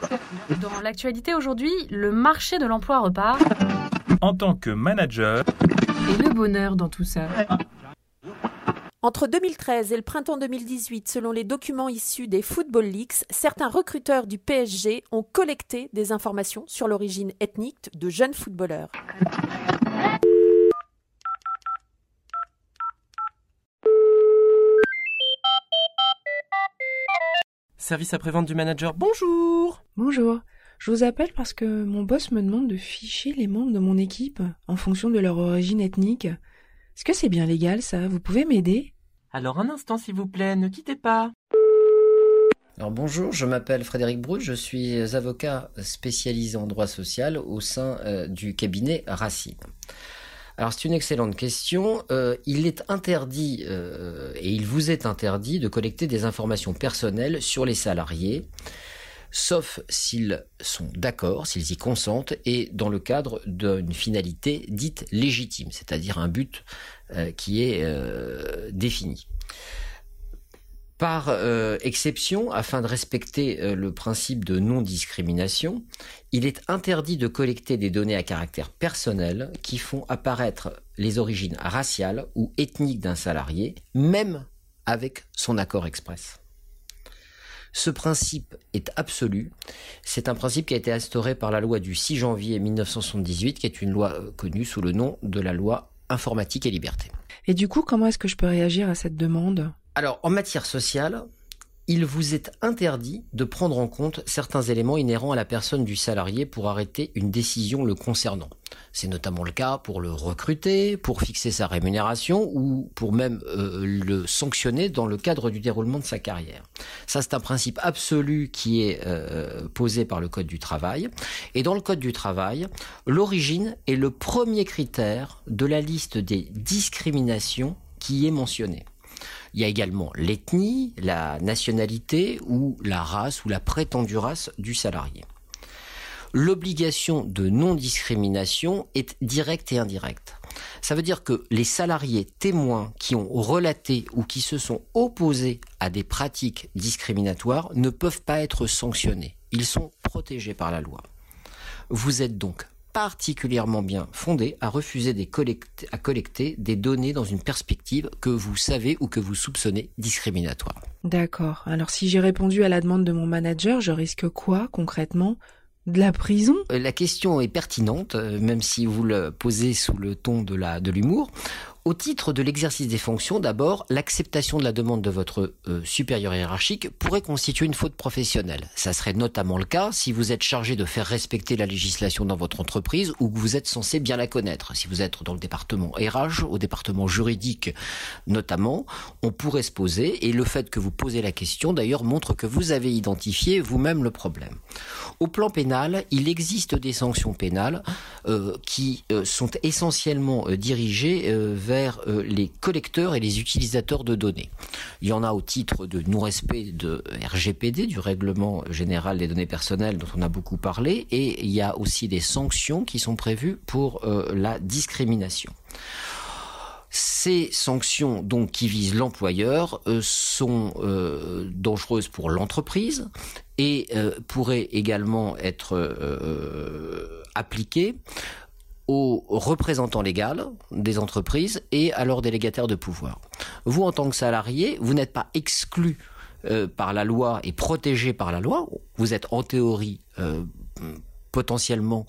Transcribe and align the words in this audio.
Dans 0.60 0.80
l'actualité 0.82 1.34
aujourd'hui, 1.34 1.72
le 1.90 2.12
marché 2.12 2.58
de 2.58 2.66
l'emploi 2.66 3.00
repart. 3.00 3.40
En 4.20 4.34
tant 4.34 4.54
que 4.54 4.70
manager. 4.70 5.44
Et 6.10 6.22
le 6.22 6.30
bonheur 6.30 6.76
dans 6.76 6.88
tout 6.88 7.04
ça. 7.04 7.28
Entre 9.02 9.26
2013 9.28 9.92
et 9.92 9.96
le 9.96 10.02
printemps 10.02 10.36
2018, 10.36 11.06
selon 11.06 11.30
les 11.30 11.44
documents 11.44 11.88
issus 11.88 12.26
des 12.26 12.42
Football 12.42 12.86
Leaks, 12.86 13.24
certains 13.30 13.68
recruteurs 13.68 14.26
du 14.26 14.38
PSG 14.38 15.04
ont 15.12 15.22
collecté 15.22 15.90
des 15.92 16.10
informations 16.12 16.64
sur 16.66 16.88
l'origine 16.88 17.32
ethnique 17.38 17.90
de 17.94 18.08
jeunes 18.08 18.34
footballeurs. 18.34 18.90
Service 27.86 28.14
après-vente 28.14 28.46
du 28.46 28.56
manager, 28.56 28.94
bonjour 28.94 29.84
Bonjour. 29.96 30.40
Je 30.80 30.90
vous 30.90 31.04
appelle 31.04 31.32
parce 31.32 31.52
que 31.52 31.84
mon 31.84 32.02
boss 32.02 32.32
me 32.32 32.42
demande 32.42 32.66
de 32.66 32.76
ficher 32.76 33.32
les 33.32 33.46
membres 33.46 33.70
de 33.70 33.78
mon 33.78 33.96
équipe 33.96 34.42
en 34.66 34.74
fonction 34.74 35.08
de 35.08 35.20
leur 35.20 35.38
origine 35.38 35.80
ethnique. 35.80 36.24
Est-ce 36.24 37.04
que 37.04 37.14
c'est 37.14 37.28
bien 37.28 37.46
légal 37.46 37.82
ça? 37.82 38.08
Vous 38.08 38.18
pouvez 38.18 38.44
m'aider? 38.44 38.92
Alors 39.30 39.60
un 39.60 39.70
instant 39.70 39.98
s'il 39.98 40.16
vous 40.16 40.26
plaît, 40.26 40.56
ne 40.56 40.66
quittez 40.66 40.96
pas. 40.96 41.30
Alors 42.76 42.90
bonjour, 42.90 43.30
je 43.30 43.46
m'appelle 43.46 43.84
Frédéric 43.84 44.20
Brut, 44.20 44.42
je 44.42 44.52
suis 44.52 45.14
avocat 45.14 45.70
spécialisé 45.80 46.56
en 46.56 46.66
droit 46.66 46.88
social 46.88 47.38
au 47.38 47.60
sein 47.60 47.98
euh, 48.04 48.26
du 48.26 48.56
cabinet 48.56 49.04
Racine. 49.06 49.54
Alors 50.58 50.72
c'est 50.72 50.84
une 50.84 50.94
excellente 50.94 51.36
question. 51.36 52.02
Euh, 52.10 52.36
il 52.46 52.66
est 52.66 52.82
interdit 52.88 53.64
euh, 53.66 54.32
et 54.36 54.50
il 54.50 54.64
vous 54.64 54.90
est 54.90 55.04
interdit 55.04 55.60
de 55.60 55.68
collecter 55.68 56.06
des 56.06 56.24
informations 56.24 56.72
personnelles 56.72 57.42
sur 57.42 57.66
les 57.66 57.74
salariés, 57.74 58.46
sauf 59.30 59.80
s'ils 59.88 60.46
sont 60.60 60.88
d'accord, 60.94 61.46
s'ils 61.46 61.72
y 61.72 61.76
consentent 61.76 62.32
et 62.46 62.70
dans 62.72 62.88
le 62.88 62.98
cadre 62.98 63.42
d'une 63.46 63.92
finalité 63.92 64.64
dite 64.68 65.04
légitime, 65.12 65.68
c'est-à-dire 65.72 66.18
un 66.18 66.28
but 66.28 66.64
euh, 67.14 67.32
qui 67.32 67.62
est 67.62 67.84
défini. 68.72 69.26
Par 70.98 71.28
euh, 71.28 71.76
exception, 71.82 72.50
afin 72.50 72.80
de 72.80 72.86
respecter 72.86 73.60
euh, 73.60 73.74
le 73.74 73.92
principe 73.92 74.46
de 74.46 74.58
non-discrimination, 74.58 75.84
il 76.32 76.46
est 76.46 76.62
interdit 76.68 77.18
de 77.18 77.26
collecter 77.26 77.76
des 77.76 77.90
données 77.90 78.16
à 78.16 78.22
caractère 78.22 78.70
personnel 78.70 79.52
qui 79.62 79.76
font 79.76 80.06
apparaître 80.08 80.72
les 80.96 81.18
origines 81.18 81.56
raciales 81.60 82.24
ou 82.34 82.50
ethniques 82.56 83.00
d'un 83.00 83.14
salarié, 83.14 83.74
même 83.94 84.46
avec 84.86 85.24
son 85.36 85.58
accord 85.58 85.86
express. 85.86 86.40
Ce 87.74 87.90
principe 87.90 88.56
est 88.72 88.90
absolu. 88.96 89.52
C'est 90.02 90.30
un 90.30 90.34
principe 90.34 90.64
qui 90.64 90.72
a 90.72 90.78
été 90.78 90.90
instauré 90.90 91.34
par 91.34 91.50
la 91.50 91.60
loi 91.60 91.78
du 91.78 91.94
6 91.94 92.16
janvier 92.16 92.58
1978, 92.58 93.58
qui 93.58 93.66
est 93.66 93.82
une 93.82 93.90
loi 93.90 94.14
euh, 94.14 94.30
connue 94.34 94.64
sous 94.64 94.80
le 94.80 94.92
nom 94.92 95.18
de 95.22 95.40
la 95.40 95.52
loi 95.52 95.92
informatique 96.08 96.64
et 96.64 96.70
liberté. 96.70 97.10
Et 97.46 97.52
du 97.52 97.68
coup, 97.68 97.82
comment 97.82 98.06
est-ce 98.06 98.16
que 98.16 98.28
je 98.28 98.36
peux 98.36 98.46
réagir 98.46 98.88
à 98.88 98.94
cette 98.94 99.16
demande? 99.16 99.74
Alors, 99.96 100.20
en 100.22 100.28
matière 100.28 100.66
sociale, 100.66 101.24
il 101.86 102.04
vous 102.04 102.34
est 102.34 102.50
interdit 102.60 103.24
de 103.32 103.44
prendre 103.44 103.78
en 103.78 103.88
compte 103.88 104.20
certains 104.26 104.60
éléments 104.60 104.98
inhérents 104.98 105.32
à 105.32 105.36
la 105.36 105.46
personne 105.46 105.84
du 105.84 105.96
salarié 105.96 106.44
pour 106.44 106.68
arrêter 106.68 107.12
une 107.14 107.30
décision 107.30 107.82
le 107.82 107.94
concernant. 107.94 108.50
C'est 108.92 109.08
notamment 109.08 109.42
le 109.42 109.52
cas 109.52 109.78
pour 109.78 110.02
le 110.02 110.12
recruter, 110.12 110.98
pour 110.98 111.22
fixer 111.22 111.50
sa 111.50 111.66
rémunération 111.66 112.50
ou 112.52 112.90
pour 112.94 113.14
même 113.14 113.40
euh, 113.46 113.86
le 113.86 114.26
sanctionner 114.26 114.90
dans 114.90 115.06
le 115.06 115.16
cadre 115.16 115.48
du 115.48 115.60
déroulement 115.60 115.98
de 115.98 116.04
sa 116.04 116.18
carrière. 116.18 116.64
Ça, 117.06 117.22
c'est 117.22 117.32
un 117.32 117.40
principe 117.40 117.78
absolu 117.82 118.50
qui 118.52 118.82
est 118.82 119.00
euh, 119.06 119.66
posé 119.72 120.04
par 120.04 120.20
le 120.20 120.28
Code 120.28 120.46
du 120.46 120.58
travail. 120.58 121.08
Et 121.54 121.62
dans 121.62 121.74
le 121.74 121.80
Code 121.80 122.00
du 122.00 122.12
travail, 122.12 122.66
l'origine 123.06 123.78
est 123.86 123.96
le 123.96 124.10
premier 124.10 124.66
critère 124.66 125.42
de 125.46 125.64
la 125.64 125.80
liste 125.80 126.18
des 126.18 126.48
discriminations 126.50 127.76
qui 127.98 128.26
est 128.26 128.30
mentionnée. 128.30 128.84
Il 129.54 129.60
y 129.60 129.64
a 129.64 129.68
également 129.68 130.12
l'ethnie, 130.14 130.94
la 130.98 131.38
nationalité 131.40 132.38
ou 132.46 132.76
la 132.84 133.02
race 133.02 133.44
ou 133.44 133.48
la 133.48 133.60
prétendue 133.60 134.16
race 134.16 134.50
du 134.58 134.74
salarié. 134.74 135.24
L'obligation 136.32 137.24
de 137.24 137.48
non-discrimination 137.48 138.88
est 138.94 139.16
directe 139.22 139.72
et 139.72 139.78
indirecte. 139.78 140.36
Ça 140.82 140.94
veut 140.94 141.02
dire 141.02 141.24
que 141.24 141.44
les 141.50 141.64
salariés 141.64 142.26
témoins 142.26 142.92
qui 142.98 143.14
ont 143.14 143.28
relaté 143.32 144.04
ou 144.12 144.22
qui 144.22 144.40
se 144.40 144.58
sont 144.58 144.82
opposés 144.94 145.60
à 145.80 145.90
des 145.90 146.04
pratiques 146.04 146.68
discriminatoires 146.74 147.70
ne 147.74 147.90
peuvent 147.90 148.22
pas 148.22 148.40
être 148.40 148.66
sanctionnés. 148.66 149.36
Ils 149.52 149.66
sont 149.66 149.90
protégés 150.02 150.54
par 150.54 150.70
la 150.70 150.80
loi. 150.80 151.00
Vous 151.88 152.22
êtes 152.22 152.36
donc 152.36 152.66
particulièrement 152.96 153.82
bien 153.82 154.08
fondé 154.12 154.56
à 154.62 154.70
refuser 154.70 155.12
des 155.12 155.28
à 155.92 155.98
collecter 155.98 156.54
des 156.56 156.76
données 156.76 157.12
dans 157.12 157.24
une 157.24 157.42
perspective 157.42 158.08
que 158.22 158.30
vous 158.30 158.56
savez 158.56 158.96
ou 159.00 159.06
que 159.06 159.20
vous 159.20 159.34
soupçonnez 159.34 159.90
discriminatoire. 159.98 160.80
D'accord. 161.04 161.62
Alors 161.66 161.90
si 161.90 162.08
j'ai 162.08 162.20
répondu 162.20 162.64
à 162.64 162.70
la 162.70 162.80
demande 162.80 163.04
de 163.04 163.12
mon 163.12 163.26
manager, 163.26 163.82
je 163.82 163.92
risque 163.92 164.26
quoi 164.30 164.68
concrètement? 164.72 165.36
De 165.86 166.00
la 166.00 166.10
prison? 166.10 166.56
Euh, 166.72 166.78
La 166.78 166.90
question 166.90 167.38
est 167.42 167.48
pertinente, 167.48 168.14
euh, 168.14 168.40
même 168.40 168.62
si 168.62 168.86
vous 168.86 169.02
le 169.02 169.30
posez 169.30 169.74
sous 169.74 169.98
le 169.98 170.14
ton 170.14 170.40
de 170.40 170.54
la 170.54 170.80
de 170.80 170.90
l'humour. 170.90 171.30
Au 171.86 171.94
titre 171.94 172.32
de 172.32 172.42
l'exercice 172.42 172.88
des 172.88 172.98
fonctions, 172.98 173.38
d'abord, 173.38 173.86
l'acceptation 173.90 174.58
de 174.58 174.64
la 174.64 174.72
demande 174.72 175.02
de 175.02 175.08
votre 175.08 175.54
euh, 175.68 175.84
supérieur 175.84 176.34
hiérarchique 176.34 176.90
pourrait 176.90 177.20
constituer 177.20 177.64
une 177.64 177.74
faute 177.74 177.94
professionnelle. 177.94 178.68
Ça 178.74 178.92
serait 178.92 179.12
notamment 179.12 179.56
le 179.56 179.64
cas 179.64 179.90
si 179.92 180.10
vous 180.10 180.32
êtes 180.32 180.42
chargé 180.42 180.74
de 180.74 180.84
faire 180.84 181.06
respecter 181.06 181.54
la 181.56 181.64
législation 181.64 182.24
dans 182.24 182.34
votre 182.34 182.58
entreprise 182.58 183.12
ou 183.20 183.30
que 183.30 183.38
vous 183.38 183.54
êtes 183.54 183.68
censé 183.68 184.00
bien 184.00 184.16
la 184.16 184.26
connaître. 184.26 184.74
Si 184.74 184.88
vous 184.88 185.00
êtes 185.00 185.22
dans 185.22 185.32
le 185.32 185.38
département 185.38 185.92
RH, 185.92 186.42
au 186.50 186.58
département 186.58 187.06
juridique 187.06 187.72
notamment, 188.26 188.84
on 189.22 189.30
pourrait 189.30 189.62
se 189.62 189.70
poser, 189.70 190.26
et 190.26 190.32
le 190.32 190.42
fait 190.42 190.70
que 190.70 190.80
vous 190.80 190.90
posez 190.90 191.22
la 191.22 191.30
question 191.30 191.72
d'ailleurs 191.72 192.02
montre 192.02 192.34
que 192.34 192.48
vous 192.48 192.72
avez 192.72 192.92
identifié 192.92 193.60
vous-même 193.60 194.02
le 194.02 194.10
problème. 194.10 194.56
Au 195.20 195.28
plan 195.28 195.50
pénal, 195.50 196.02
il 196.10 196.28
existe 196.28 196.74
des 196.74 196.92
sanctions 196.92 197.32
pénales 197.32 197.84
euh, 198.26 198.56
qui 198.66 199.04
euh, 199.12 199.24
sont 199.24 199.50
essentiellement 199.62 200.46
dirigées 200.50 201.32
vers 201.32 201.75
euh, 201.76 202.22
les 202.22 202.48
collecteurs 202.48 203.14
et 203.14 203.20
les 203.20 203.40
utilisateurs 203.40 204.04
de 204.04 204.14
données. 204.14 204.50
Il 205.00 205.08
y 205.08 205.12
en 205.12 205.22
a 205.22 205.32
au 205.32 205.40
titre 205.40 205.86
de 205.86 206.02
non-respect 206.02 206.72
de 206.72 207.02
RGPD, 207.32 207.86
du 207.86 207.98
règlement 207.98 208.64
général 208.70 209.18
des 209.18 209.28
données 209.28 209.46
personnelles 209.46 209.98
dont 209.98 210.06
on 210.16 210.22
a 210.22 210.28
beaucoup 210.28 210.56
parlé, 210.56 211.06
et 211.10 211.44
il 211.44 211.50
y 211.50 211.60
a 211.60 211.76
aussi 211.78 212.08
des 212.08 212.20
sanctions 212.20 212.84
qui 212.84 212.98
sont 212.98 213.16
prévues 213.16 213.58
pour 213.66 214.04
euh, 214.04 214.32
la 214.34 214.58
discrimination. 214.58 215.52
Ces 216.90 217.50
sanctions 217.52 218.22
donc 218.22 218.52
qui 218.52 218.68
visent 218.68 218.94
l'employeur 218.94 219.80
euh, 219.86 220.00
sont 220.02 220.72
dangereuses 221.54 222.08
pour 222.08 222.30
l'entreprise 222.30 223.08
et 223.58 223.88
pourraient 224.28 224.68
également 224.72 225.36
être 225.38 225.76
appliquées 227.34 227.96
aux 228.88 229.24
représentants 229.28 230.02
légaux 230.02 230.56
des 230.70 230.98
entreprises 230.98 231.62
et 231.72 231.92
à 231.92 232.04
leurs 232.04 232.22
délégataires 232.22 232.66
de 232.66 232.74
pouvoir. 232.74 233.20
Vous, 233.64 233.82
en 233.82 233.92
tant 233.92 234.08
que 234.08 234.16
salarié, 234.16 234.78
vous 234.80 234.94
n'êtes 234.94 235.12
pas 235.12 235.28
exclu 235.34 235.98
euh, 236.44 236.68
par 236.68 236.92
la 236.92 237.04
loi 237.04 237.40
et 237.42 237.52
protégé 237.52 238.12
par 238.12 238.30
la 238.30 238.40
loi. 238.40 238.68
Vous 238.96 239.14
êtes 239.14 239.26
en 239.32 239.42
théorie 239.42 240.00
euh, 240.18 240.44
potentiellement 241.32 242.06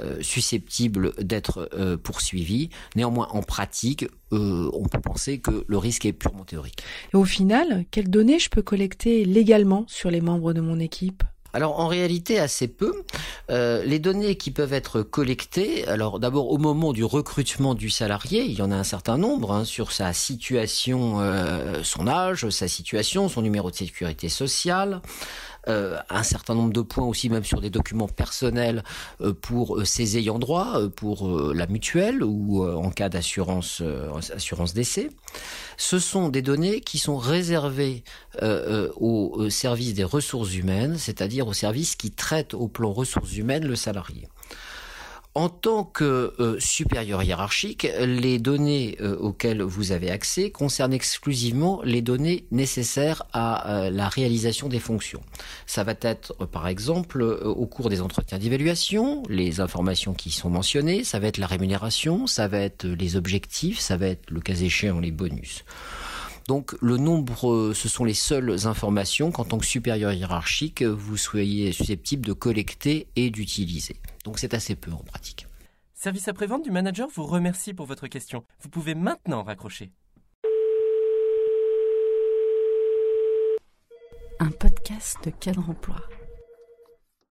euh, 0.00 0.22
susceptible 0.22 1.12
d'être 1.18 1.68
poursuivi. 2.02 2.70
Néanmoins, 2.94 3.28
en 3.32 3.42
pratique, 3.42 4.06
on 4.30 4.86
peut 4.90 5.00
penser 5.00 5.40
que 5.40 5.64
le 5.66 5.78
risque 5.78 6.06
est 6.06 6.12
purement 6.12 6.44
théorique. 6.44 6.82
Et 7.12 7.16
au 7.16 7.24
final, 7.24 7.84
quelles 7.90 8.10
données 8.10 8.38
je 8.38 8.48
peux 8.48 8.62
collecter 8.62 9.24
légalement 9.24 9.84
sur 9.88 10.10
les 10.10 10.20
membres 10.20 10.52
de 10.52 10.60
mon 10.60 10.78
équipe? 10.78 11.24
Alors 11.52 11.80
en 11.80 11.86
réalité 11.86 12.38
assez 12.38 12.68
peu. 12.68 12.92
Euh, 13.50 13.82
les 13.84 13.98
données 13.98 14.36
qui 14.36 14.50
peuvent 14.50 14.72
être 14.72 15.02
collectées, 15.02 15.86
alors 15.88 16.18
d'abord 16.18 16.50
au 16.50 16.58
moment 16.58 16.92
du 16.92 17.04
recrutement 17.04 17.74
du 17.74 17.90
salarié, 17.90 18.42
il 18.42 18.52
y 18.52 18.62
en 18.62 18.70
a 18.70 18.76
un 18.76 18.84
certain 18.84 19.18
nombre 19.18 19.52
hein, 19.52 19.64
sur 19.64 19.92
sa 19.92 20.12
situation, 20.12 21.20
euh, 21.20 21.82
son 21.82 22.06
âge, 22.06 22.48
sa 22.50 22.68
situation, 22.68 23.28
son 23.28 23.42
numéro 23.42 23.70
de 23.70 23.76
sécurité 23.76 24.28
sociale, 24.28 25.02
euh, 25.68 25.98
un 26.08 26.22
certain 26.22 26.54
nombre 26.54 26.72
de 26.72 26.80
points 26.80 27.04
aussi 27.04 27.28
même 27.28 27.44
sur 27.44 27.60
des 27.60 27.70
documents 27.70 28.08
personnels 28.08 28.82
euh, 29.20 29.34
pour 29.34 29.76
euh, 29.76 29.84
ses 29.84 30.16
ayants 30.16 30.38
droit, 30.38 30.80
pour 30.96 31.52
la 31.52 31.66
mutuelle 31.66 32.22
ou 32.22 32.64
en 32.64 32.90
cas 32.90 33.08
d'assurance 33.08 33.82
assurance 34.34 34.74
décès. 34.74 35.10
Ce 35.76 35.98
sont 35.98 36.28
des 36.28 36.42
données 36.42 36.80
qui 36.80 36.98
sont 36.98 37.18
réservées 37.18 38.04
au 38.42 39.48
service 39.50 39.94
des 39.94 40.04
ressources 40.04 40.54
humaines, 40.54 40.96
c'est-à-dire 40.98 41.46
au 41.48 41.52
service 41.52 41.96
qui 41.96 42.10
traite 42.10 42.54
au 42.54 42.68
plan 42.68 42.92
ressources 42.92 43.36
humaines 43.36 43.66
le 43.66 43.76
salarié. 43.76 44.28
En 45.36 45.48
tant 45.48 45.84
que 45.84 46.34
euh, 46.40 46.58
supérieur 46.58 47.22
hiérarchique, 47.22 47.86
les 48.00 48.40
données 48.40 48.96
euh, 49.00 49.16
auxquelles 49.16 49.62
vous 49.62 49.92
avez 49.92 50.10
accès 50.10 50.50
concernent 50.50 50.92
exclusivement 50.92 51.80
les 51.84 52.02
données 52.02 52.46
nécessaires 52.50 53.22
à 53.32 53.84
euh, 53.84 53.90
la 53.90 54.08
réalisation 54.08 54.68
des 54.68 54.80
fonctions. 54.80 55.20
Ça 55.66 55.84
va 55.84 55.94
être, 56.00 56.34
par 56.46 56.66
exemple, 56.66 57.22
au 57.22 57.66
cours 57.66 57.90
des 57.90 58.00
entretiens 58.00 58.38
d'évaluation, 58.38 59.22
les 59.28 59.60
informations 59.60 60.14
qui 60.14 60.32
sont 60.32 60.50
mentionnées, 60.50 61.04
ça 61.04 61.20
va 61.20 61.28
être 61.28 61.38
la 61.38 61.46
rémunération, 61.46 62.26
ça 62.26 62.48
va 62.48 62.58
être 62.58 62.84
les 62.84 63.14
objectifs, 63.14 63.78
ça 63.78 63.96
va 63.96 64.08
être, 64.08 64.28
le 64.30 64.40
cas 64.40 64.54
échéant, 64.54 64.98
les 64.98 65.12
bonus. 65.12 65.64
Donc 66.48 66.76
le 66.80 66.96
nombre, 66.96 67.72
ce 67.74 67.88
sont 67.88 68.04
les 68.04 68.14
seules 68.14 68.66
informations 68.66 69.30
qu'en 69.30 69.44
tant 69.44 69.58
que 69.58 69.66
supérieur 69.66 70.12
hiérarchique, 70.12 70.82
vous 70.82 71.16
soyez 71.16 71.72
susceptible 71.72 72.26
de 72.26 72.32
collecter 72.32 73.08
et 73.16 73.30
d'utiliser. 73.30 73.96
Donc 74.24 74.38
c'est 74.38 74.54
assez 74.54 74.74
peu 74.74 74.90
en 74.90 75.02
pratique. 75.04 75.46
Service 75.94 76.28
après-vente 76.28 76.64
du 76.64 76.70
manager 76.70 77.08
vous 77.14 77.26
remercie 77.26 77.74
pour 77.74 77.86
votre 77.86 78.06
question. 78.06 78.44
Vous 78.62 78.70
pouvez 78.70 78.94
maintenant 78.94 79.42
raccrocher. 79.42 79.92
Un 84.38 84.50
podcast 84.50 85.18
de 85.22 85.30
cadre 85.30 85.68
emploi. 85.68 86.00